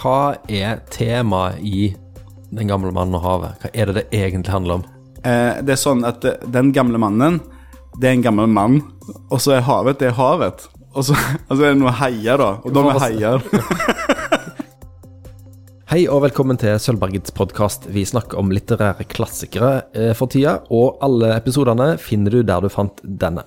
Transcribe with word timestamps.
hva 0.00 0.36
er 0.48 0.80
temaet 0.92 1.60
i 1.60 1.90
Den 2.50 2.66
gamle 2.66 2.90
mannen 2.90 3.14
og 3.14 3.22
havet? 3.22 3.60
Hva 3.60 3.68
er 3.70 3.90
det 3.90 3.94
det 3.98 4.04
egentlig 4.16 4.50
handler 4.50 4.80
om? 4.80 4.84
Eh, 5.22 5.60
det 5.62 5.76
er 5.76 5.78
sånn 5.78 6.00
at 6.08 6.24
eh, 6.26 6.40
den 6.50 6.72
gamle 6.74 6.98
mannen, 6.98 7.36
det 8.00 8.08
er 8.08 8.16
en 8.16 8.24
gammel 8.24 8.48
mann, 8.50 8.80
og 9.28 9.38
så 9.38 9.58
er 9.58 9.66
havet, 9.68 10.00
det 10.00 10.08
er 10.08 10.16
havet. 10.16 10.64
Og 10.96 11.06
så, 11.06 11.14
altså 11.48 11.60
er 11.60 11.76
det 11.76 11.82
noen 11.82 11.94
heier, 12.00 12.42
da. 12.42 12.48
Og 12.64 12.74
de 12.74 12.84
er 12.90 13.00
heier. 13.04 13.44
Hei 15.90 16.04
og 16.10 16.22
velkommen 16.22 16.58
til 16.58 16.76
Sølvbergets 16.78 17.34
podkast. 17.34 17.88
Vi 17.90 18.04
snakker 18.06 18.38
om 18.40 18.50
litterære 18.54 19.06
klassikere 19.10 19.72
eh, 19.94 20.12
for 20.18 20.32
tida, 20.32 20.58
og 20.74 20.98
alle 21.06 21.36
episodene 21.36 21.92
finner 22.02 22.34
du 22.34 22.42
der 22.46 22.66
du 22.66 22.70
fant 22.72 22.98
denne. 23.04 23.46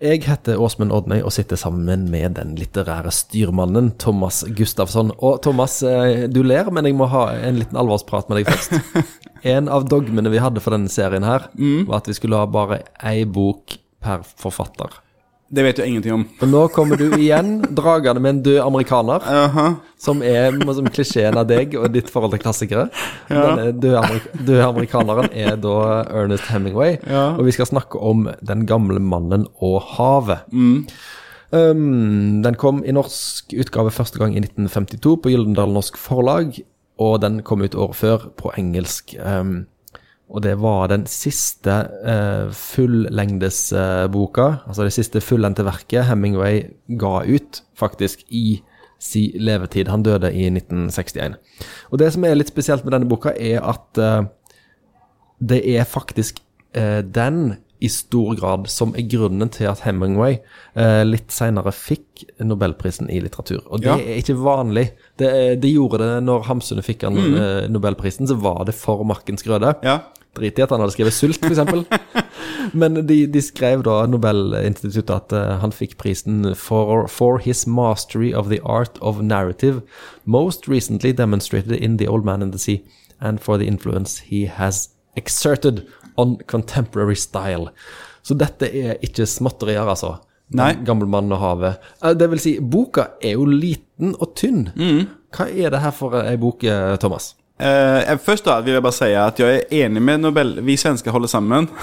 Jeg 0.00 0.22
heter 0.24 0.56
Åsmund 0.56 0.94
Odnøy 0.96 1.18
og 1.20 1.32
sitter 1.36 1.58
sammen 1.60 2.06
med 2.08 2.38
den 2.38 2.54
litterære 2.56 3.10
styrmannen 3.12 3.90
Thomas 4.00 4.38
Gustafsson. 4.56 5.10
Og 5.20 5.42
Thomas, 5.44 5.82
eh, 5.84 6.24
du 6.24 6.40
ler, 6.40 6.70
men 6.72 6.88
jeg 6.88 6.96
må 6.96 7.04
ha 7.12 7.26
en 7.36 7.58
liten 7.60 7.76
alvorsprat 7.76 8.30
med 8.30 8.40
deg 8.40 8.48
først. 8.48 8.80
En 9.50 9.70
av 9.72 9.86
dogmene 9.88 10.28
vi 10.32 10.40
hadde 10.40 10.60
for 10.60 10.76
denne 10.76 10.88
serien 10.92 11.24
her, 11.24 11.46
var 11.88 12.02
at 12.02 12.08
vi 12.10 12.16
skulle 12.16 12.36
ha 12.36 12.44
bare 12.44 12.82
ei 13.08 13.24
bok 13.24 13.72
per 14.04 14.20
forfatter. 14.24 14.98
Det 15.50 15.64
vet 15.66 15.76
du 15.76 15.82
ingenting 15.82 16.12
om. 16.14 16.24
Og 16.42 16.48
nå 16.48 16.60
kommer 16.70 16.96
du 17.00 17.08
igjen 17.16 17.56
dragende 17.74 18.20
med 18.22 18.30
en 18.36 18.42
død 18.46 18.58
amerikaner, 18.62 19.24
som 19.98 20.20
er 20.22 20.54
som 20.76 20.86
klisjeen 20.94 21.34
av 21.40 21.48
deg 21.50 21.74
og 21.74 21.88
ditt 21.92 22.10
forhold 22.12 22.36
til 22.36 22.42
klassikere. 22.44 22.84
Denne 23.26 23.72
døde, 23.74 23.98
amerik 23.98 24.28
døde 24.46 24.68
amerikaneren 24.68 25.30
er 25.34 25.56
da 25.58 25.74
Ernest 26.06 26.46
Hemingway, 26.52 26.98
Ja. 27.10 27.32
og 27.34 27.44
vi 27.48 27.56
skal 27.56 27.66
snakke 27.66 27.98
om 27.98 28.28
Den 28.46 28.62
gamle 28.66 29.00
mannen 29.02 29.48
og 29.60 29.82
havet. 29.96 30.46
Um, 31.50 32.42
den 32.44 32.54
kom 32.54 32.84
i 32.86 32.92
norsk 32.94 33.50
utgave 33.58 33.90
første 33.90 34.20
gang 34.22 34.36
i 34.36 34.42
1952 34.44 35.16
på 35.24 35.32
Gyldendal 35.32 35.72
Norsk 35.74 35.96
Forlag, 35.98 36.60
og 37.00 37.20
den 37.24 37.40
kom 37.42 37.62
ut 37.66 37.74
året 37.74 37.96
før 37.98 38.28
på 38.38 38.52
engelsk. 38.60 39.16
Um, 39.18 39.64
og 40.30 40.42
det 40.44 40.52
var 40.62 40.86
den 40.92 41.06
siste 41.10 41.74
uh, 42.06 42.50
fullengdesboka, 42.54 44.44
altså 44.66 44.84
det 44.86 44.92
siste 44.94 45.20
fullendte 45.24 45.64
verket 45.66 46.06
Hemingway 46.08 46.62
ga 47.00 47.20
ut, 47.26 47.62
faktisk, 47.78 48.22
i 48.30 48.60
si 49.00 49.30
levetid. 49.40 49.88
Han 49.88 50.02
døde 50.04 50.28
i 50.36 50.46
1961. 50.52 51.38
Og 51.90 51.98
det 52.02 52.10
som 52.14 52.24
er 52.28 52.36
litt 52.36 52.50
spesielt 52.52 52.84
med 52.84 52.92
denne 52.94 53.08
boka, 53.08 53.32
er 53.32 53.62
at 53.64 53.98
eh, 54.00 54.28
det 55.40 55.62
er 55.78 55.88
faktisk 55.88 56.42
eh, 56.76 57.00
den 57.00 57.56
i 57.80 57.88
stor 57.88 58.34
grad 58.36 58.66
som 58.68 58.90
er 58.92 59.06
grunnen 59.08 59.48
til 59.48 59.70
at 59.70 59.80
Hemingway 59.86 60.34
eh, 60.76 61.00
litt 61.08 61.32
senere 61.32 61.72
fikk 61.72 62.26
Nobelprisen 62.44 63.08
i 63.08 63.22
litteratur. 63.24 63.62
Og 63.72 63.80
det 63.80 63.88
Ja. 63.88 63.96
er 63.96 64.20
ikke 64.20 64.36
vanlig. 64.36 64.90
Det, 65.16 65.30
det 65.62 65.72
gjorde 65.72 66.02
det 66.04 66.18
når 66.28 66.44
Hamsunet 66.50 66.84
fikk 66.84 67.06
han, 67.08 67.16
eh, 67.16 67.68
Nobelprisen, 67.72 68.28
så 68.28 68.36
var 68.36 68.66
det 68.68 68.76
for 68.76 69.00
Markens 69.08 69.42
Grøde. 69.48 69.72
Ja. 69.82 70.02
Drit 70.38 70.58
i 70.58 70.62
at 70.62 70.70
han 70.70 70.80
hadde 70.82 70.94
skrevet 70.94 71.12
sult, 71.16 71.42
f.eks. 71.42 71.60
Men 72.80 72.94
de, 73.06 73.26
de 73.26 73.40
skrev 73.42 73.82
da 73.82 74.04
Nobelinstituttet 74.06 75.10
at 75.16 75.32
eh, 75.34 75.56
han 75.62 75.72
fikk 75.74 75.96
prisen 75.98 76.52
for, 76.54 77.08
for 77.10 77.38
his 77.42 77.64
mastery 77.66 78.30
of 78.32 78.48
the 78.52 78.60
art 78.62 78.98
of 79.02 79.22
narrative, 79.22 79.82
most 80.24 80.68
recently 80.68 81.12
demonstrated 81.12 81.72
in 81.72 81.96
The 81.98 82.06
Old 82.08 82.24
Man 82.24 82.42
and 82.42 82.52
the 82.54 82.58
Sea, 82.62 82.80
and 83.20 83.40
for 83.42 83.58
the 83.58 83.66
influence 83.66 84.20
he 84.30 84.44
has 84.46 84.90
exerted 85.16 85.86
on 86.16 86.36
contemporary 86.46 87.16
style. 87.16 87.70
Så 88.22 88.36
dette 88.38 88.68
er 88.70 88.98
ikke 89.02 89.26
småtterier, 89.26 89.88
altså. 89.88 90.18
Nei. 90.54 90.72
Gammel 90.86 91.06
mann 91.10 91.30
og 91.32 91.38
havet. 91.42 91.82
Eh, 92.04 92.14
Det 92.18 92.30
vil 92.32 92.40
si, 92.42 92.54
boka 92.60 93.08
er 93.22 93.34
jo 93.38 93.44
liten 93.50 94.14
og 94.20 94.34
tynn. 94.38 94.68
Hva 95.30 95.46
er 95.50 95.70
det 95.74 95.80
her 95.82 95.92
for 95.94 96.16
ei 96.22 96.36
bok, 96.38 96.64
eh, 96.64 96.96
Thomas? 97.02 97.32
Eh, 97.60 98.18
først 98.24 98.46
da 98.48 98.60
vil 98.64 98.72
jeg 98.78 98.82
bare 98.82 98.96
si 98.96 99.10
at 99.12 99.40
jeg 99.40 99.58
er 99.60 99.84
enig 99.84 100.02
med 100.02 100.22
Nobel... 100.24 100.54
Vi 100.64 100.76
svensker 100.80 101.10
holder 101.12 101.28
sammen. 101.28 101.68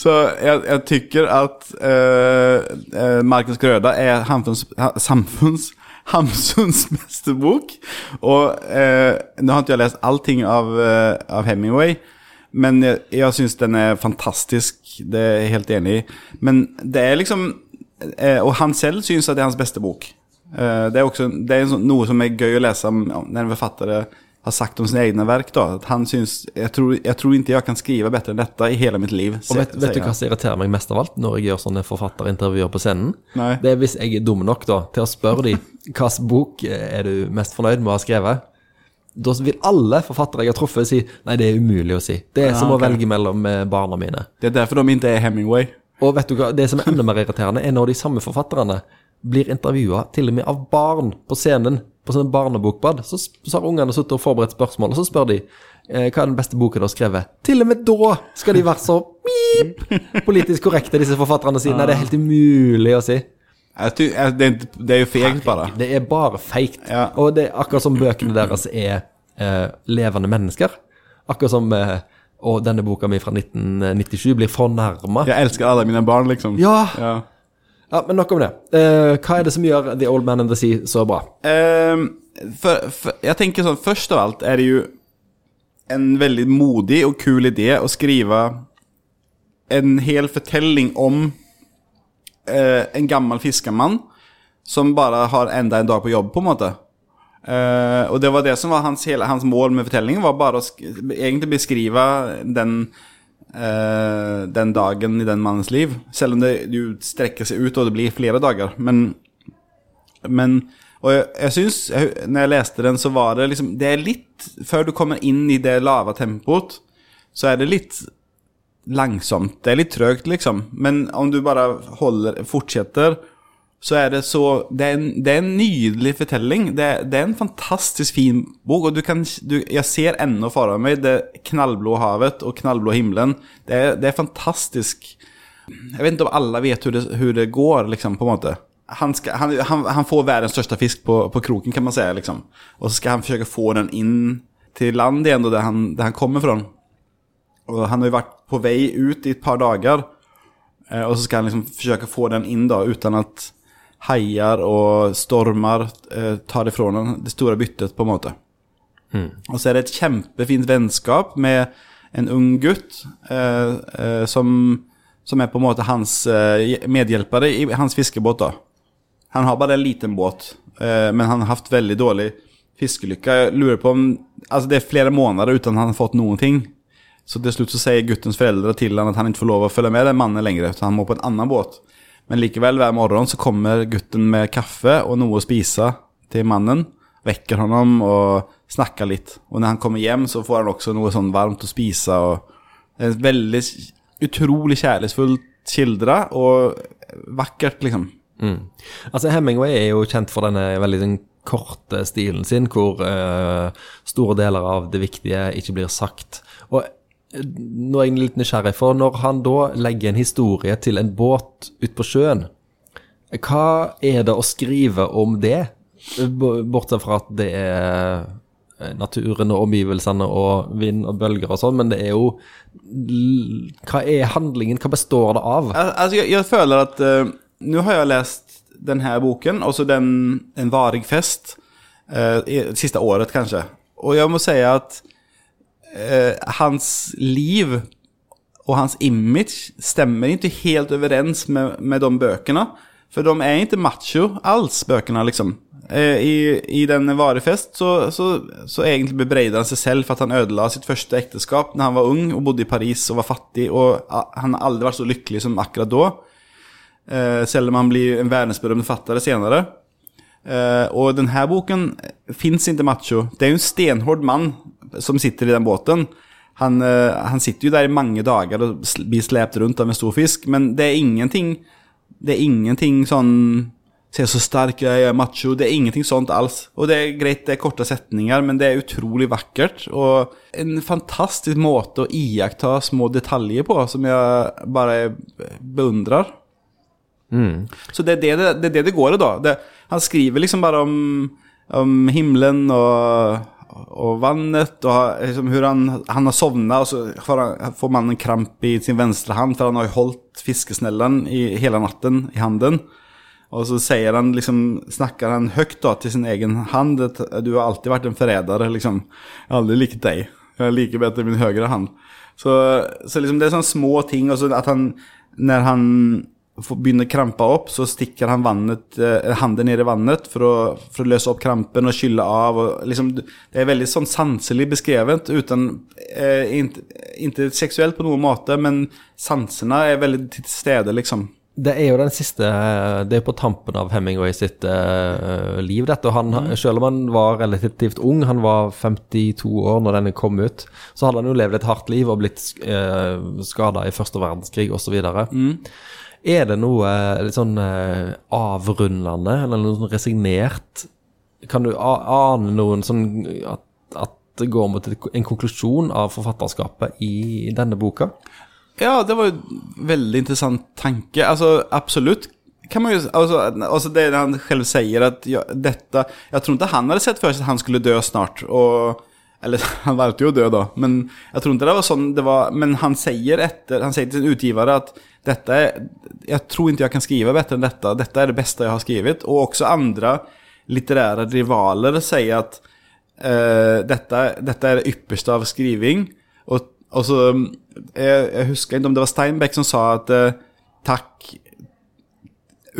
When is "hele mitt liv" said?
28.80-29.36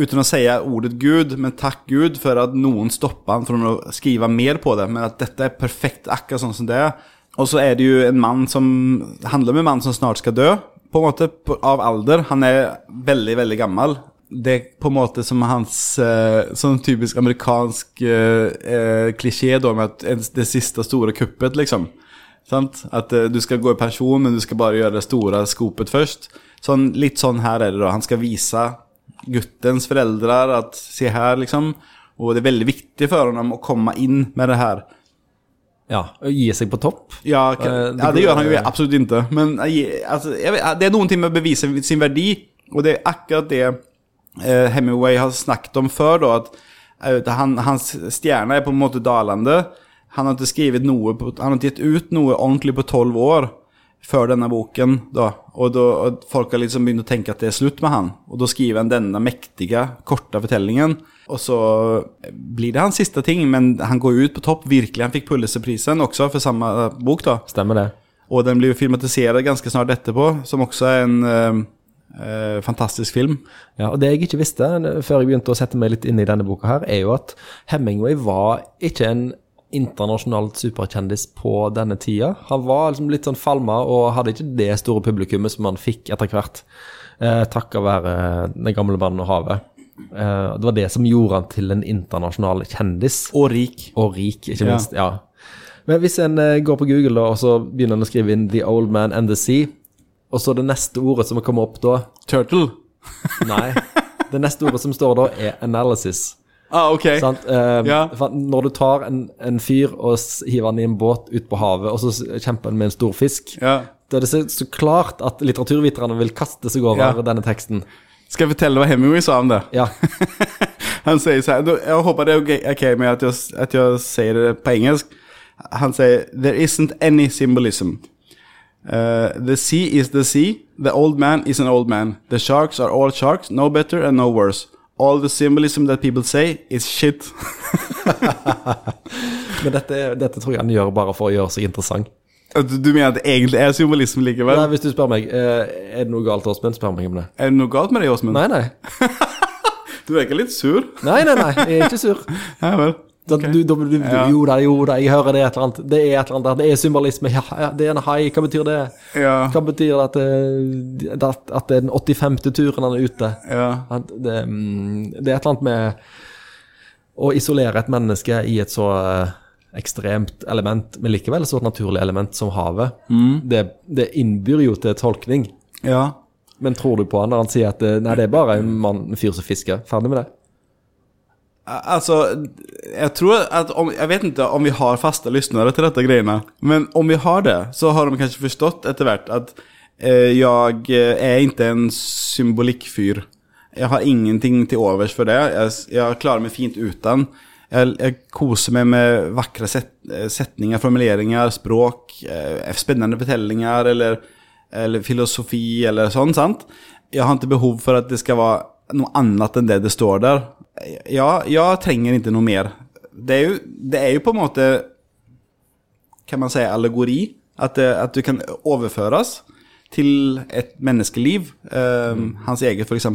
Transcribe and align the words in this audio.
Uten 0.01 0.21
å 0.21 0.23
si 0.23 0.39
ordet 0.47 0.93
Gud, 1.01 1.33
men 1.35 1.51
takk 1.59 1.81
Gud 1.91 2.15
for 2.17 2.39
at 2.39 2.53
noen 2.55 2.87
stoppa 2.89 3.35
han 3.35 3.43
for 3.45 3.59
å 3.67 3.73
skrive 3.93 4.29
mer 4.31 4.55
på 4.63 4.71
det. 4.79 4.85
Men 4.87 5.03
at 5.03 5.17
dette 5.19 5.43
er 5.45 5.57
perfekt 5.59 6.07
akkurat 6.09 6.41
sånn 6.41 6.55
som 6.55 6.69
det 6.69 6.77
er. 6.79 6.93
Og 7.35 7.49
så 7.51 7.59
er 7.59 7.75
det 7.75 7.89
jo 7.89 7.97
en 8.07 8.21
mann 8.23 8.45
som 8.49 8.65
handler 9.27 9.51
om 9.51 9.59
en 9.59 9.67
mann 9.67 9.83
som 9.83 9.93
snart 9.93 10.23
skal 10.23 10.35
dø, 10.35 10.47
på 10.91 10.99
en 10.99 11.07
måte, 11.07 11.29
av 11.61 11.81
alder. 11.81 12.25
Han 12.29 12.43
er 12.43 12.61
veldig, 13.07 13.37
veldig 13.39 13.57
gammel. 13.59 13.95
Det 14.31 14.53
er 14.53 14.67
på 14.79 14.87
en 14.91 14.95
måte 14.95 15.23
som 15.27 15.43
hans 15.43 15.75
eh, 15.99 16.53
sånn 16.55 16.79
typisk 16.83 17.19
amerikansk 17.19 18.03
eh, 18.05 18.51
eh, 18.75 19.09
klisjé 19.19 19.57
da, 19.59 19.73
med 19.75 20.05
det 20.35 20.47
siste 20.47 20.85
store 20.87 21.15
kuppet, 21.15 21.57
liksom. 21.59 21.89
Sant? 22.47 22.85
At 22.95 23.11
eh, 23.15 23.27
du 23.31 23.41
skal 23.43 23.61
gå 23.63 23.73
i 23.73 23.79
pensjon, 23.79 24.23
men 24.23 24.35
du 24.35 24.43
skal 24.43 24.59
bare 24.59 24.79
gjøre 24.79 24.97
det 24.97 25.05
store 25.07 25.43
skopet 25.51 25.91
først. 25.91 26.31
Sånn, 26.63 26.91
litt 26.99 27.19
sånn 27.21 27.41
her 27.43 27.63
er 27.63 27.75
det 27.75 27.81
da. 27.81 27.91
Han 27.95 28.05
skal 28.05 28.21
vise 28.21 28.69
guttens 29.27 29.87
foreldre 29.89 30.41
at 30.57 30.77
se 30.77 31.11
her, 31.11 31.39
liksom. 31.41 31.73
Og 32.21 32.35
det 32.35 32.43
er 32.43 32.49
veldig 32.51 32.67
viktig 32.69 33.09
for 33.09 33.33
ham 33.35 33.55
å 33.55 33.61
komme 33.63 33.95
inn 33.99 34.27
med 34.37 34.51
det 34.51 34.59
her. 34.61 34.83
Ja, 35.91 36.05
gi 36.31 36.47
seg 36.55 36.69
på 36.71 36.79
topp? 36.79 37.17
Ja, 37.27 37.51
Eh, 37.51 37.91
det 37.91 37.99
ja, 37.99 38.11
det 38.15 38.23
gjør 38.23 38.39
han 38.39 38.47
jo 38.47 38.57
absolutt 38.63 38.95
ikke. 38.95 39.25
Men 39.35 39.57
altså, 39.59 40.31
vet, 40.31 40.63
det 40.79 40.87
er 40.87 40.93
noen 40.95 41.11
ting 41.11 41.19
med 41.19 41.33
å 41.33 41.35
bevise 41.35 41.67
sin 41.83 42.01
verdi, 42.01 42.29
og 42.71 42.85
det 42.87 42.93
er 42.95 43.09
akkurat 43.11 43.49
det 43.51 43.63
eh, 43.67 44.67
Hemingway 44.71 45.19
har 45.19 45.33
snakket 45.35 45.77
om 45.81 45.91
før. 45.91 46.23
Da, 46.23 46.35
at 46.39 47.27
eh, 47.27 47.33
han, 47.35 47.57
hans 47.59 47.91
stjerne 48.13 48.55
er 48.55 48.63
på 48.65 48.71
en 48.71 48.79
måte 48.79 49.03
dalende. 49.03 49.65
Han 50.15 50.27
har 50.27 50.35
ikke 50.37 50.51
skrevet 50.51 50.87
noe 50.87 51.15
på, 51.19 51.33
Han 51.39 51.53
har 51.53 51.59
ikke 51.59 51.73
gitt 51.73 51.83
ut 51.83 52.15
noe 52.15 52.35
ordentlig 52.35 52.75
på 52.79 52.87
tolv 52.87 53.19
år 53.19 53.51
før 54.05 54.31
denne 54.31 54.49
boken. 54.51 54.97
Da. 55.15 55.29
Og, 55.53 55.73
da, 55.75 55.85
og 56.05 56.25
folk 56.31 56.53
har 56.53 56.63
liksom 56.63 56.87
begynt 56.87 57.03
å 57.03 57.07
tenke 57.07 57.33
at 57.33 57.43
det 57.43 57.51
er 57.51 57.57
slutt 57.57 57.81
med 57.83 57.93
han. 57.93 58.11
Og 58.31 58.41
da 58.41 58.49
skriver 58.49 58.81
han 58.81 58.91
denne 58.91 59.21
mektige, 59.23 59.85
korte 60.07 60.41
fortellingen. 60.43 60.97
Og 61.31 61.39
så 61.39 61.57
blir 62.31 62.75
det 62.75 62.83
hans 62.83 62.99
siste 62.99 63.23
ting, 63.25 63.43
men 63.51 63.75
han 63.79 64.01
går 64.01 64.23
ut 64.25 64.37
på 64.37 64.45
topp. 64.45 64.65
Virkelig. 64.71 65.05
Han 65.05 65.13
fikk 65.13 65.29
Pulitzer-prisen 65.29 66.03
også 66.03 66.31
for 66.33 66.43
samme 66.43 66.91
bok. 66.99 67.23
da 67.27 67.39
Stemmer 67.51 67.77
det. 67.77 67.89
og 68.31 68.45
den 68.47 68.59
blir 68.59 68.71
jo 68.71 68.79
filmatisert 68.79 69.43
ganske 69.43 69.69
snart 69.69 69.91
etterpå, 69.91 70.45
som 70.47 70.63
også 70.63 70.85
er 70.87 71.03
en, 71.03 71.23
eh, 71.23 71.63
Eh, 72.19 72.61
fantastisk 72.61 73.13
film. 73.13 73.37
Ja, 73.79 73.89
og 73.89 73.99
Det 73.99 74.09
jeg 74.09 74.27
ikke 74.27 74.41
visste 74.41 74.67
før 75.01 75.21
jeg 75.21 75.29
begynte 75.29 75.53
å 75.53 75.55
sette 75.55 75.79
meg 75.79 75.93
litt 75.93 76.05
inn 76.05 76.19
i 76.19 76.25
denne 76.27 76.43
boka, 76.43 76.67
her, 76.67 76.83
er 76.83 77.05
jo 77.05 77.13
at 77.15 77.35
Hemingway 77.71 78.15
var 78.19 78.65
ikke 78.83 79.07
en 79.07 79.23
internasjonalt 79.71 80.55
superkjendis 80.59 81.27
på 81.37 81.69
denne 81.75 81.95
tida. 82.01 82.35
Han 82.49 82.63
var 82.67 82.91
liksom 82.91 83.09
litt 83.09 83.27
sånn 83.27 83.37
falma 83.39 83.79
og 83.85 84.13
hadde 84.15 84.33
ikke 84.35 84.55
det 84.59 84.69
store 84.81 85.01
publikummet 85.05 85.51
som 85.53 85.65
han 85.69 85.79
fikk 85.79 86.09
etter 86.13 86.27
hvert, 86.31 86.63
eh, 87.19 87.43
takket 87.45 87.81
være 87.83 88.13
Den 88.55 88.73
gamle 88.73 88.97
mannen 88.97 89.19
og 89.23 89.27
havet. 89.27 89.61
Eh, 90.15 90.57
det 90.57 90.63
var 90.65 90.71
det 90.77 90.87
som 90.91 91.03
gjorde 91.05 91.33
han 91.33 91.49
til 91.49 91.71
en 91.71 91.83
internasjonal 91.83 92.63
kjendis. 92.65 93.29
Og 93.35 93.51
rik. 93.51 93.91
Og 93.95 94.15
rik, 94.15 94.41
ikke 94.49 94.65
Ja. 94.65 94.71
minst. 94.71 94.93
ja. 94.93 95.19
Men 95.87 95.99
hvis 96.01 96.19
en 96.19 96.37
eh, 96.39 96.59
går 96.59 96.77
på 96.77 96.87
Google 96.87 97.15
da, 97.15 97.27
og 97.31 97.37
så 97.37 97.59
begynner 97.59 97.93
en 97.93 98.03
å 98.03 98.09
skrive 98.09 98.31
inn 98.31 98.47
'The 98.49 98.63
Old 98.65 98.89
Man 98.91 99.11
and 99.13 99.27
the 99.27 99.35
Sea', 99.35 99.69
og 100.31 100.39
så 100.39 100.55
det 100.55 100.63
neste 100.65 100.97
ordet 101.01 101.27
som 101.27 101.41
kommer 101.41 101.63
opp 101.63 101.81
da 101.81 102.05
Turtle. 102.27 102.71
Nei. 103.47 103.73
Det 104.31 104.39
neste 104.39 104.63
ordet 104.63 104.79
som 104.79 104.93
står 104.93 105.15
da, 105.15 105.25
er 105.37 105.57
'analysis'. 105.61 106.35
Ah, 106.71 106.91
ok. 106.93 107.05
Sant? 107.19 107.45
Eh, 107.47 107.81
Ja. 107.85 108.07
for 108.15 108.29
Når 108.29 108.61
du 108.63 108.69
tar 108.69 109.03
en, 109.07 109.29
en 109.41 109.59
fyr 109.59 109.89
og 109.97 110.13
s- 110.17 110.43
hiver 110.47 110.65
han 110.71 110.79
i 110.79 110.83
en 110.83 110.97
båt 110.97 111.27
ut 111.33 111.49
på 111.49 111.57
havet, 111.57 111.91
og 111.91 111.99
så 111.99 112.11
s- 112.11 112.43
kjemper 112.45 112.69
han 112.69 112.77
med 112.77 112.85
en 112.85 112.91
stor 112.91 113.11
fisk, 113.13 113.57
Ja. 113.61 113.81
da 114.11 114.17
er 114.17 114.21
det 114.21 114.29
så, 114.29 114.43
så 114.49 114.65
klart 114.71 115.21
at 115.21 115.41
litteraturviterne 115.41 116.17
vil 116.17 116.29
kaste 116.29 116.69
seg 116.69 116.83
over 116.83 116.97
Ja. 117.15 117.21
denne 117.21 117.41
teksten. 117.43 117.83
Skal 118.29 118.47
jeg 118.47 118.55
fortelle 118.55 118.79
hva 118.79 118.85
Hemingway 118.87 119.19
sa 119.21 119.39
om 119.39 119.47
det? 119.49 119.61
Ja. 119.73 119.87
Han 121.03 121.19
säger 121.19 121.41
så 121.41 121.51
här, 121.51 121.61
då- 121.61 121.79
jag 121.87 122.03
hoppas 122.03 122.25
det 122.25 122.33
är 122.33 122.41
okej 122.41 122.63
okej 122.71 122.95
med 122.95 123.11
att 123.13 123.21
jag, 123.21 123.33
att 123.57 123.73
jag 123.73 123.99
säger 123.99 124.33
det 124.33 124.53
på 124.53 124.71
engelsk. 124.71 125.05
Han 125.71 125.93
säger, 125.93 126.19
there 126.43 126.57
isn't 126.57 126.91
any 127.01 127.29
symbolism. 127.29 127.87
Uh, 128.85 129.45
the 129.47 129.57
sea 129.57 129.87
is 129.91 130.09
the 130.09 130.23
sea, 130.23 130.53
the 130.83 130.91
old 130.91 131.19
man 131.19 131.43
is 131.47 131.59
an 131.59 131.67
old 131.67 131.87
man. 131.89 132.15
The 132.29 132.39
sharks 132.39 132.79
are 132.79 132.89
all 132.91 133.11
sharks, 133.11 133.49
no 133.51 133.69
better 133.69 134.03
and 134.03 134.17
no 134.17 134.31
worse. 134.31 134.67
All 135.01 135.17
the 135.23 135.31
symbolism 135.33 135.87
that 135.89 136.03
people 136.03 136.21
say 136.27 136.59
is 136.69 136.85
shit. 136.85 137.25
Men 139.63 139.73
dette, 139.75 139.95
er- 139.97 140.15
dette 140.19 140.41
tror 140.41 140.55
jeg 140.55 140.61
han 140.61 140.71
gjør 140.73 140.91
bare 140.93 141.13
for 141.17 141.29
å 141.29 141.33
gjøre 141.33 141.53
seg 141.53 141.67
interessant. 141.69 142.09
Du, 142.51 142.73
du 142.83 142.89
mener 142.91 143.13
at 143.13 143.17
det 143.21 143.25
egentlig 143.31 143.59
er 143.63 143.71
symbolism 143.77 144.19
likevel? 144.27 144.57
Nei, 144.59 144.67
hvis 144.73 144.81
du 144.83 144.89
spør 144.91 145.07
meg 145.07 145.29
eh, 145.31 145.69
Er 145.95 146.01
det 146.03 146.11
noe 146.11 146.19
galt, 146.25 146.43
Åsmund, 146.51 146.75
spør 146.75 146.91
meg 146.97 147.07
om 147.07 147.15
det. 147.21 147.25
Er 147.39 147.47
det 147.47 147.55
noe 147.55 147.71
galt 147.71 147.93
med 147.95 148.03
deg, 148.03 148.11
Åsmund? 148.11 148.35
Nei, 148.35 148.47
nei. 148.51 148.65
Du 150.07 150.11
virker 150.17 150.35
litt 150.35 150.51
sur. 150.51 150.81
Nei, 151.05 151.21
nei, 151.23 151.35
nei, 151.37 151.51
jeg 151.69 151.77
er 151.77 151.85
ikke 151.87 152.01
sur. 152.01 152.17
Nei 152.63 152.73
vel. 152.81 152.93
Da, 153.29 153.37
du, 153.37 153.63
du, 153.63 153.75
du, 153.85 153.97
Ja. 154.01 154.23
Jo 154.31 154.45
da, 154.49 154.55
jo 154.59 154.73
da, 154.89 154.95
jeg 154.99 155.11
hører 155.13 155.35
det 155.35 155.41
et 155.45 155.55
eller 155.57 155.67
annet. 155.67 155.81
Det 155.89 155.99
er 156.01 156.19
et 156.19 156.29
eller 156.31 156.39
annet. 156.39 156.57
Det 156.57 156.71
er 156.71 156.79
symbolisme. 156.81 157.29
Ja, 157.31 157.43
ja, 157.59 157.69
det 157.77 157.85
er 157.87 157.91
en 157.93 158.01
hai. 158.07 158.29
Hva 158.33 158.41
betyr 158.47 158.63
det? 158.65 158.77
Ja. 159.15 159.35
Hva 159.53 159.61
betyr 159.67 159.93
det 159.93 160.05
at, 160.07 160.17
det- 160.17 161.23
at, 161.29 161.51
at 161.53 161.67
det 161.69 161.77
er 161.77 161.81
den 161.85 161.93
85. 161.93 162.39
turen 162.51 162.83
han 162.87 162.95
er 162.97 163.05
ute? 163.05 163.29
Det, 164.17 164.39
mm, 164.49 165.11
det 165.21 165.27
er 165.27 165.35
et 165.37 165.45
eller 165.45 165.51
annet 165.53 165.61
med 165.69 165.93
å 167.21 167.31
isolere 167.37 167.77
et 167.83 167.91
menneske 167.93 168.41
i 168.49 168.57
et 168.63 168.73
så 168.73 168.87
eh, 168.97 169.31
ekstremt 169.77 170.43
element, 170.51 170.97
men 170.99 171.13
likevel 171.13 171.45
så 171.47 171.61
naturlig 171.63 172.01
element 172.01 172.33
som 172.35 172.49
havet. 172.55 172.97
Det, 173.47 173.61
det 173.87 174.09
innbyr 174.19 174.65
jo 174.65 174.75
til 174.81 174.95
tolkning. 174.99 175.45
Ja. 175.85 176.07
Men 176.61 176.73
tror 176.77 176.97
du 176.99 177.05
på 177.09 177.21
han 177.21 177.31
når 177.33 177.45
han 177.45 177.49
sier 177.53 177.69
at 177.69 177.81
eh, 177.85 177.99
nei, 178.03 178.15
det 178.17 178.25
er 178.27 178.33
bare 178.33 178.57
en 178.59 178.73
mann, 178.81 179.05
en 179.13 179.19
fyr 179.19 179.31
som 179.37 179.45
fisker? 179.45 179.85
Ferdig 179.89 180.09
med 180.11 180.23
det? 180.23 180.27
Alltså, 181.69 182.15
jeg 182.89 183.13
tror 183.13 183.43
at 183.53 183.69
om, 183.77 183.91
Jeg 183.93 184.09
vet 184.09 184.23
ikke 184.31 184.47
om 184.49 184.63
vi 184.65 184.73
har 184.73 184.97
faste 184.97 185.29
lyttere 185.29 185.71
til 185.71 185.85
dette 185.85 186.03
greiene, 186.07 186.41
Men 186.59 186.87
om 186.97 187.07
vi 187.07 187.19
har 187.21 187.43
det 187.45 187.59
så 187.77 187.91
har 187.93 188.09
de 188.09 188.17
kanskje 188.17 188.41
forstått 188.41 188.87
etter 188.89 189.05
hvert 189.05 189.29
at 189.29 189.53
eh, 190.01 190.33
jeg 190.33 190.89
er 190.89 191.45
ikke 191.45 191.69
en 191.69 191.85
symbolikkfyr. 191.93 193.21
Jeg 193.77 193.87
har 193.87 194.01
ingenting 194.01 194.65
til 194.67 194.81
overs 194.81 195.13
for 195.13 195.29
det. 195.29 195.37
Jeg, 195.37 195.71
jeg 195.93 196.19
klarer 196.19 196.43
meg 196.43 196.51
fint 196.51 196.75
uten. 196.75 197.27
Jeg, 197.71 197.93
jeg 198.01 198.17
koser 198.35 198.73
meg 198.75 198.89
med 198.91 199.29
vakre 199.37 199.69
set, 199.69 199.93
setninger, 200.33 200.81
formuleringer, 200.81 201.53
språk, 201.55 202.17
eh, 202.25 202.73
spennende 202.75 203.19
fortellinger 203.21 203.91
eller, 203.93 204.17
eller 204.73 205.05
filosofi 205.05 205.85
eller 205.87 206.11
sånn, 206.11 206.33
sant? 206.35 206.65
Jeg 207.13 207.23
har 207.23 207.37
ikke 207.37 207.53
behov 207.53 207.79
for 207.83 208.01
at 208.01 208.09
det 208.11 208.19
skal 208.19 208.39
være 208.41 208.97
noe 208.99 209.13
annet 209.15 209.55
enn 209.61 209.69
det 209.69 209.79
det 209.85 209.93
står 209.93 210.19
der. 210.25 210.43
Ja, 211.11 211.29
jeg 211.49 211.79
trenger 211.83 212.17
ikke 212.17 212.33
noe 212.33 212.45
mer. 212.45 212.71
Det 213.11 213.35
er 213.37 213.43
jo, 213.47 213.57
det 213.91 213.99
er 214.01 214.13
jo 214.15 214.21
på 214.25 214.31
en 214.33 214.39
måte 214.39 214.65
Kan 216.27 216.39
man 216.39 216.49
si 216.53 216.63
allegori? 216.63 217.35
At, 217.61 217.77
at 217.77 218.13
du 218.15 218.21
kan 218.25 218.39
overføres 218.65 219.41
til 219.91 220.39
et 220.55 220.71
menneskeliv. 220.79 221.51
eh, 221.67 222.21
Hans 222.47 222.61
eget, 222.63 222.87
f.eks. 222.87 223.05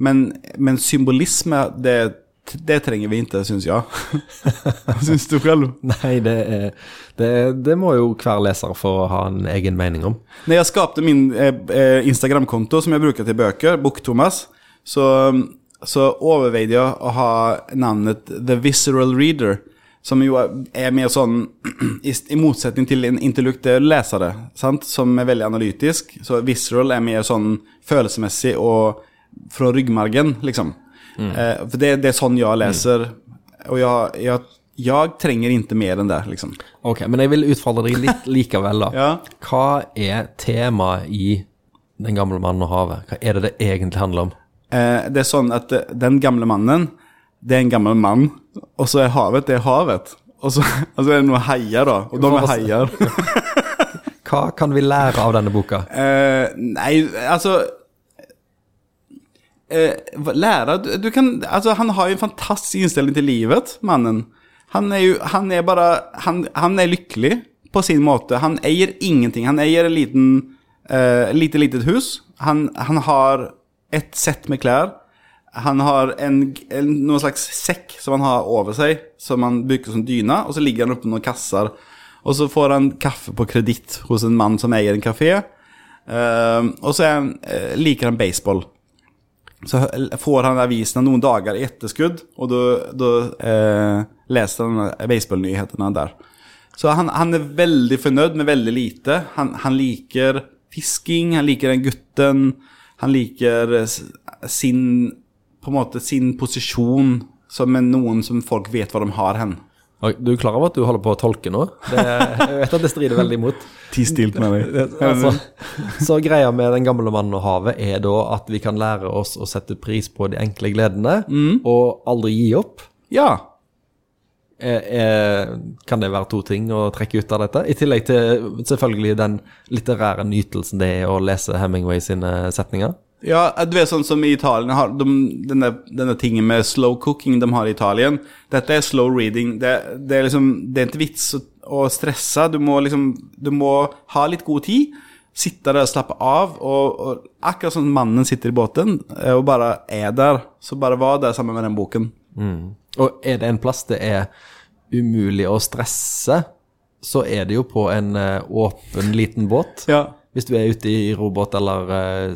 Men, 0.00 0.22
men 0.58 0.78
symbolisme, 0.80 1.60
det, 1.84 1.96
det 2.66 2.78
trenger 2.86 3.12
vi 3.12 3.20
ikke, 3.20 3.42
syns 3.46 3.66
jeg. 3.68 3.84
Syns 5.06 5.28
du 5.30 5.36
selv? 5.44 5.68
Nei, 5.86 6.14
det, 6.24 6.34
er, 6.56 6.64
det, 7.20 7.30
det 7.68 7.76
må 7.78 7.92
jo 7.98 8.08
hver 8.16 8.40
leser 8.48 8.72
få 8.74 8.94
ha 9.12 9.26
en 9.28 9.44
egen 9.52 9.76
mening 9.78 10.08
om. 10.08 10.16
Når 10.48 10.62
jeg 10.62 10.70
skapte 10.72 11.04
min 11.04 11.28
eh, 11.36 11.52
eh, 11.68 12.08
Instagram-konto, 12.10 12.80
som 12.80 12.96
jeg 12.96 13.04
bruker 13.04 13.28
til 13.28 13.36
bøker, 13.38 13.76
Bok-Thomas, 13.84 14.46
så, 14.82 15.04
så 15.86 16.10
overveide 16.20 16.76
jeg 16.76 16.94
å 17.00 17.12
ha 17.16 17.32
navnet 17.72 18.28
The 18.28 18.56
Visceral 18.60 19.14
Reader. 19.16 19.60
Som 20.02 20.22
jo 20.24 20.38
er 20.40 20.94
mer 20.96 21.10
sånn 21.12 21.42
I, 22.08 22.14
motsetning 22.40 22.86
til 22.88 23.04
en 23.04 23.18
intellektuell 23.20 23.84
leser, 23.84 24.24
sant? 24.56 24.86
som 24.88 25.12
er 25.20 25.28
veldig 25.28 25.44
analytisk. 25.50 26.14
Så 26.24 26.40
visceral 26.46 26.94
er 26.96 27.04
mer 27.04 27.26
sånn 27.26 27.58
følelsesmessig 27.84 28.54
og 28.56 29.02
fra 29.52 29.68
ryggmargen, 29.76 30.38
liksom. 30.46 30.72
Eh, 31.20 31.60
for 31.66 31.76
det, 31.76 31.98
det 32.00 32.10
er 32.10 32.16
sånn 32.16 32.38
jeg 32.40 32.60
leser. 32.62 33.10
Og 33.68 33.76
jeg, 33.80 34.24
jeg, 34.24 34.56
jeg 34.80 35.14
trenger 35.20 35.52
ikke 35.52 35.78
mer 35.78 36.00
enn 36.00 36.10
det, 36.10 36.22
liksom. 36.32 36.56
Ok, 36.88 37.04
Men 37.06 37.24
jeg 37.24 37.34
vil 37.34 37.48
utfordre 37.52 37.84
deg 37.88 38.00
litt 38.00 38.28
likevel, 38.38 38.86
da. 38.86 38.90
Ja. 38.96 39.10
Hva 39.44 39.66
er 39.94 40.32
temaet 40.40 41.10
i 41.12 41.42
Den 42.00 42.16
gamle 42.16 42.38
mannen 42.40 42.64
og 42.64 42.70
havet? 42.72 43.10
Hva 43.10 43.16
er 43.20 43.36
det 43.36 43.42
det 43.44 43.56
egentlig 43.60 44.00
handler 44.00 44.30
om? 44.30 44.36
Eh, 44.70 45.10
det 45.10 45.24
er 45.24 45.28
sånn 45.28 45.50
at 45.54 45.72
eh, 45.74 45.88
den 45.98 46.20
gamle 46.22 46.46
mannen, 46.48 46.88
det 47.40 47.56
er 47.56 47.64
en 47.64 47.72
gammel 47.72 47.98
mann, 47.98 48.28
og 48.78 48.90
så 48.90 49.04
er 49.04 49.14
havet, 49.14 49.48
det 49.48 49.58
er 49.58 49.66
havet. 49.66 50.14
Og 50.40 50.54
så, 50.56 50.64
altså 50.96 51.08
er 51.10 51.20
det 51.20 51.26
noen 51.28 51.46
haier, 51.48 51.88
da. 51.88 51.98
Og 52.10 52.22
da 52.22 52.32
er 52.38 52.50
haier. 52.54 52.94
Hva 54.30 54.44
kan 54.54 54.70
vi 54.74 54.84
lære 54.84 55.18
av 55.18 55.34
denne 55.34 55.50
boka? 55.50 55.82
Eh, 55.90 56.52
nei, 56.54 56.92
altså 57.26 57.56
eh, 59.66 59.96
Lære 60.14 60.76
du, 60.84 60.90
du 61.02 61.08
kan 61.10 61.32
Altså, 61.42 61.74
han 61.74 61.90
har 61.96 62.10
jo 62.10 62.14
en 62.14 62.22
fantastisk 62.28 62.84
innstilling 62.84 63.16
til 63.16 63.26
livet, 63.26 63.74
mannen. 63.82 64.28
Han 64.76 64.92
er 64.94 65.02
jo 65.02 65.16
Han 65.34 65.50
er 65.50 65.66
bare 65.66 65.88
Han, 66.26 66.44
han 66.54 66.78
er 66.78 66.92
lykkelig 66.92 67.40
på 67.74 67.82
sin 67.86 68.02
måte. 68.02 68.38
Han 68.42 68.58
eier 68.66 68.94
ingenting. 69.02 69.46
Han 69.46 69.58
eier 69.62 69.86
et 69.86 69.94
liten 69.94 70.30
eh, 70.90 71.30
lite, 71.34 71.58
litet 71.58 71.86
hus. 71.86 72.20
Han, 72.42 72.68
han 72.74 73.02
har 73.06 73.50
et 73.94 74.14
sett 74.16 74.48
med 74.50 74.60
klær. 74.62 74.94
Han 75.64 75.80
har 75.82 76.14
en, 76.22 76.42
en, 76.70 76.90
noen 77.08 77.22
slags 77.22 77.48
sekk 77.56 77.96
som 77.98 78.14
han 78.16 78.26
har 78.26 78.46
over 78.46 78.76
seg, 78.76 79.00
som 79.18 79.42
han 79.42 79.64
bruker 79.66 79.96
som 79.96 80.04
dyna, 80.06 80.44
og 80.46 80.54
så 80.54 80.62
ligger 80.62 80.86
han 80.86 80.94
oppe 80.94 81.10
noen 81.10 81.24
kasser. 81.24 81.72
Og 82.22 82.36
så 82.36 82.46
får 82.52 82.76
han 82.76 82.90
kaffe 83.02 83.34
på 83.34 83.48
kreditt 83.50 84.02
hos 84.06 84.26
en 84.26 84.36
mann 84.38 84.60
som 84.62 84.74
eier 84.76 84.94
en 84.94 85.02
kafé. 85.02 85.32
Uh, 86.10 86.70
og 86.84 86.94
så 86.94 87.08
han, 87.16 87.32
uh, 87.42 87.74
liker 87.80 88.10
han 88.10 88.20
baseball. 88.20 88.62
Så 89.68 89.82
får 90.20 90.46
han 90.48 90.60
avisene 90.62 91.02
noen 91.04 91.20
dager 91.20 91.58
i 91.58 91.66
etterskudd, 91.66 92.22
og 92.40 92.54
da 92.96 93.10
uh, 93.42 94.06
leser 94.32 94.68
han 94.70 95.10
baseballnyhetene 95.10 95.90
der. 95.96 96.14
Så 96.78 96.94
han, 96.96 97.10
han 97.12 97.34
er 97.36 97.50
veldig 97.58 97.98
fornøyd 98.00 98.38
med 98.38 98.48
veldig 98.48 98.72
lite. 98.72 99.18
Han, 99.34 99.52
han 99.64 99.76
liker 99.76 100.44
fisking, 100.72 101.34
han 101.36 101.48
liker 101.48 101.74
den 101.74 101.84
gutten. 101.84 102.44
Han 103.00 103.12
liker 103.14 103.74
eh, 103.80 103.98
sin 104.48 104.80
på 105.60 105.68
en 105.72 105.76
måte 105.76 106.00
sin 106.00 106.32
posisjon 106.40 107.18
som 107.50 107.74
noen 107.74 108.22
som 108.24 108.40
folk 108.44 108.70
vet 108.72 108.92
hva 108.94 109.02
de 109.04 109.10
har 109.16 109.36
hen. 109.40 109.58
Du 110.00 110.30
er 110.32 110.38
klar 110.40 110.56
over 110.56 110.70
at 110.70 110.76
du 110.78 110.84
holder 110.86 111.02
på 111.04 111.12
å 111.12 111.18
tolke 111.20 111.50
nå? 111.52 111.66
Det, 111.90 112.00
jeg 112.00 112.60
vet 112.62 112.76
at 112.78 112.84
det 112.86 112.88
strider 112.88 113.18
veldig 113.20 113.36
imot. 113.36 113.66
Ti 113.92 114.06
stilt 114.08 114.38
med 114.40 114.54
meg. 114.54 114.94
Altså, 115.02 115.34
så 116.00 116.16
greia 116.24 116.48
med 116.54 116.72
Den 116.72 116.86
gamle 116.86 117.12
mannen 117.12 117.36
og 117.36 117.42
havet 117.44 117.76
er 117.82 118.00
da 118.00 118.14
at 118.38 118.48
vi 118.48 118.62
kan 118.64 118.80
lære 118.80 119.10
oss 119.10 119.34
å 119.36 119.48
sette 119.50 119.76
pris 119.76 120.08
på 120.08 120.30
de 120.32 120.38
enkle 120.40 120.72
gledene, 120.72 121.18
og 121.68 122.08
aldri 122.08 122.32
gi 122.32 122.48
opp. 122.56 122.86
Ja. 123.12 123.34
Kan 124.60 126.02
det 126.02 126.10
være 126.12 126.28
to 126.30 126.42
ting 126.46 126.70
å 126.74 126.88
trekke 126.94 127.22
ut 127.22 127.32
av 127.32 127.44
dette? 127.46 127.62
I 127.72 127.76
tillegg 127.78 128.04
til 128.08 128.64
selvfølgelig 128.68 129.14
den 129.18 129.38
litterære 129.72 130.26
nytelsen 130.28 130.80
det 130.82 130.90
er 131.00 131.10
å 131.10 131.20
lese 131.22 131.56
Hemingway 131.60 132.00
sine 132.04 132.50
setninger. 132.54 132.92
Ja, 133.20 133.50
du 133.68 133.74
vet 133.76 133.90
sånn 133.90 134.04
som 134.06 134.22
i 134.24 134.30
Italien 134.32 134.72
har 134.72 134.94
de, 134.96 135.04
denne, 135.50 135.68
denne 135.92 136.14
tingen 136.16 136.46
med 136.48 136.64
slow 136.64 136.94
cooking 137.02 137.36
de 137.42 137.48
har 137.52 137.68
i 137.68 137.74
Italien. 137.74 138.16
Dette 138.52 138.78
er 138.78 138.84
slow 138.86 139.10
reading. 139.12 139.58
Det, 139.60 139.74
det 140.08 140.16
er 140.16 140.24
liksom 140.24 140.46
Det 140.72 140.80
er 140.80 140.88
ikke 140.88 141.02
vits 141.02 141.26
å, 141.36 141.42
å 141.68 141.82
stresse. 141.92 142.46
Du 142.54 142.56
må 142.64 142.78
liksom 142.80 143.10
Du 143.36 143.50
må 143.52 143.74
ha 144.14 144.24
litt 144.26 144.44
god 144.46 144.64
tid. 144.70 144.96
sitte 145.36 145.68
der 145.72 145.82
og 145.84 145.88
slappe 145.92 146.16
av. 146.16 146.56
Og, 146.64 146.96
og 147.00 147.28
akkurat 147.44 147.76
som 147.76 147.92
mannen 147.92 148.24
sitter 148.24 148.50
i 148.50 148.56
båten 148.56 148.96
eh, 149.20 149.36
og 149.36 149.44
bare 149.48 149.82
er 149.88 150.10
der, 150.16 150.40
så 150.60 150.76
bare 150.80 150.96
var 151.00 151.20
der 151.22 151.36
sammen 151.36 151.54
med 151.54 151.64
den 151.68 151.76
boken. 151.76 152.08
Og 152.98 153.20
er 153.22 153.38
det 153.38 153.48
en 153.48 153.60
plass 153.62 153.84
det 153.88 154.00
er 154.02 154.30
umulig 154.90 155.46
å 155.46 155.58
stresse, 155.62 156.40
så 157.00 157.22
er 157.24 157.46
det 157.48 157.56
jo 157.56 157.64
på 157.68 157.86
en 157.92 158.16
eh, 158.18 158.42
åpen, 158.50 159.12
liten 159.16 159.46
båt. 159.48 159.86
Ja. 159.88 160.08
Hvis 160.34 160.46
du 160.48 160.54
er 160.58 160.70
ute 160.70 160.90
i 160.90 161.14
robåt 161.18 161.54
eller 161.58 161.88
eh, 161.90 162.34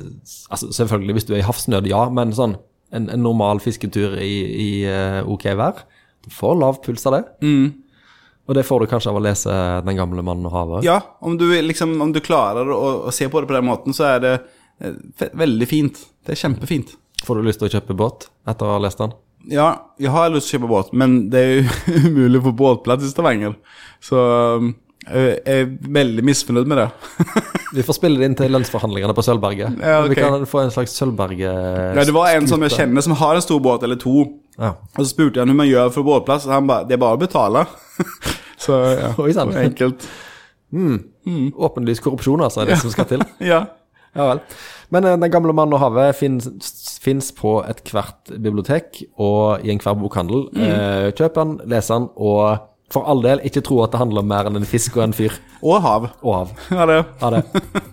altså 0.51 0.71
Selvfølgelig 0.75 1.19
hvis 1.19 1.29
du 1.29 1.35
er 1.35 1.43
i 1.43 1.47
havsnød, 1.47 1.87
ja, 1.91 2.07
men 2.11 2.33
sånn 2.35 2.57
en, 2.95 3.09
en 3.11 3.23
normal 3.23 3.61
fisketur 3.63 4.17
i, 4.23 4.35
i 4.65 4.69
eh, 4.87 5.21
OK 5.27 5.47
vær 5.59 5.85
Du 6.25 6.31
får 6.35 6.59
lav 6.59 6.79
puls 6.85 7.07
av 7.11 7.19
det. 7.19 7.25
Og 8.45 8.57
det 8.59 8.67
får 8.69 8.85
du 8.85 8.91
kanskje 8.91 9.11
av 9.13 9.19
å 9.19 9.23
lese 9.25 9.53
'Den 9.87 9.97
gamle 9.99 10.23
mannen 10.23 10.47
og 10.49 10.53
havet'. 10.53 10.85
Ja, 10.87 10.99
om 11.21 11.39
du, 11.41 11.47
liksom, 11.63 11.97
om 12.01 12.13
du 12.13 12.21
klarer 12.21 12.69
å, 12.69 13.09
å 13.09 13.13
se 13.15 13.29
på 13.29 13.41
det 13.41 13.49
på 13.49 13.57
den 13.57 13.67
måten, 13.69 13.97
så 13.97 14.15
er 14.15 14.21
det 14.21 14.35
veldig 15.33 15.69
fint. 15.69 16.01
Det 16.25 16.35
er 16.35 16.43
kjempefint. 16.43 16.97
Får 17.25 17.41
du 17.41 17.47
lyst 17.47 17.63
til 17.63 17.71
å 17.71 17.73
kjøpe 17.73 17.97
båt 17.97 18.29
etter 18.49 18.69
å 18.69 18.77
ha 18.77 18.83
lest 18.85 19.01
den? 19.01 19.15
Ja, 19.51 19.69
jeg 20.01 20.13
har 20.15 20.33
lyst 20.33 20.49
til 20.49 20.57
å 20.57 20.61
kjøpe 20.61 20.71
båt, 20.71 20.95
men 20.97 21.19
det 21.33 21.43
er 21.43 21.53
jo 21.59 22.09
umulig 22.09 22.41
å 22.41 22.47
få 22.49 22.55
båtplass 22.59 23.05
i 23.05 23.11
Stavanger. 23.13 23.57
Så 24.05 24.21
um, 24.61 24.73
jeg 25.05 25.41
er 25.45 25.67
veldig 25.93 26.25
misfornøyd 26.25 26.71
med 26.71 26.81
det. 26.81 26.87
Vi 27.77 27.85
får 27.85 27.99
spille 27.99 28.21
det 28.21 28.31
inn 28.31 28.37
til 28.39 28.53
lønnsforhandlingene 28.55 29.17
på 29.17 29.25
Sølvberget. 29.27 29.81
Ja, 29.83 29.99
okay. 30.01 30.15
Vi 30.15 30.19
kan 30.21 30.47
få 30.49 30.63
en 30.63 30.73
slags 30.73 30.95
Sølvberget... 30.97 31.45
Ja, 31.99 32.07
det 32.07 32.15
var 32.15 32.31
en 32.33 32.49
som 32.49 32.63
jeg 32.65 32.73
kjenner 32.77 33.05
som 33.05 33.17
har 33.19 33.37
en 33.37 33.45
stor 33.45 33.61
båt, 33.65 33.85
eller 33.85 33.99
to. 34.01 34.29
Ja. 34.57 34.77
Og 34.95 35.01
så 35.03 35.09
spurte 35.11 35.43
jeg 35.43 35.51
hva 35.51 35.59
man 35.59 35.69
gjør 35.69 35.91
for 35.93 36.07
båtplass, 36.07 36.47
og 36.49 36.55
han 36.55 36.71
bare 36.71 36.87
Det 36.89 36.97
er 36.97 37.03
bare 37.03 37.19
å 37.19 37.21
betale. 37.21 37.67
så 38.65 38.81
ja, 38.95 39.11
Oi, 39.19 39.33
sant. 39.37 39.57
enkelt. 39.59 40.07
Mm. 40.71 40.95
enkelt. 40.95 41.59
Åpenlys 41.69 42.01
korrupsjon, 42.05 42.45
altså, 42.47 42.63
er 42.63 42.73
det 42.73 42.81
som 42.81 42.95
skal 42.95 43.11
til. 43.11 43.27
Ja. 43.45 43.65
Ja 44.15 44.29
vel. 44.31 44.41
Men 44.95 45.05
eh, 45.05 45.19
Den 45.19 45.33
gamle 45.33 45.55
mannen 45.57 45.75
og 45.75 45.83
havet 45.83 46.15
finnes, 46.19 46.49
finnes 47.05 47.31
på 47.37 47.59
ethvert 47.69 48.33
bibliotek 48.33 49.03
og 49.21 49.65
i 49.65 49.73
enhver 49.75 49.99
bokhandel. 50.01 50.47
Eh, 50.57 51.11
kjøp 51.17 51.41
den, 51.41 51.57
les 51.71 51.91
den, 51.93 52.09
og 52.17 52.71
for 52.93 53.09
all 53.11 53.25
del 53.25 53.43
ikke 53.45 53.65
tro 53.65 53.83
at 53.85 53.95
det 53.95 54.03
handler 54.03 54.25
om 54.25 54.31
mer 54.31 54.51
enn 54.51 54.61
en 54.61 54.69
fisk 54.69 54.97
og 55.01 55.09
en 55.09 55.17
fyr. 55.17 55.35
Og 55.63 55.83
hav. 55.85 56.13
Og 56.23 56.39
hav. 56.41 56.55
Ha 56.71 56.89
det. 56.91 57.03
Ha 57.23 57.35
det. 57.39 57.91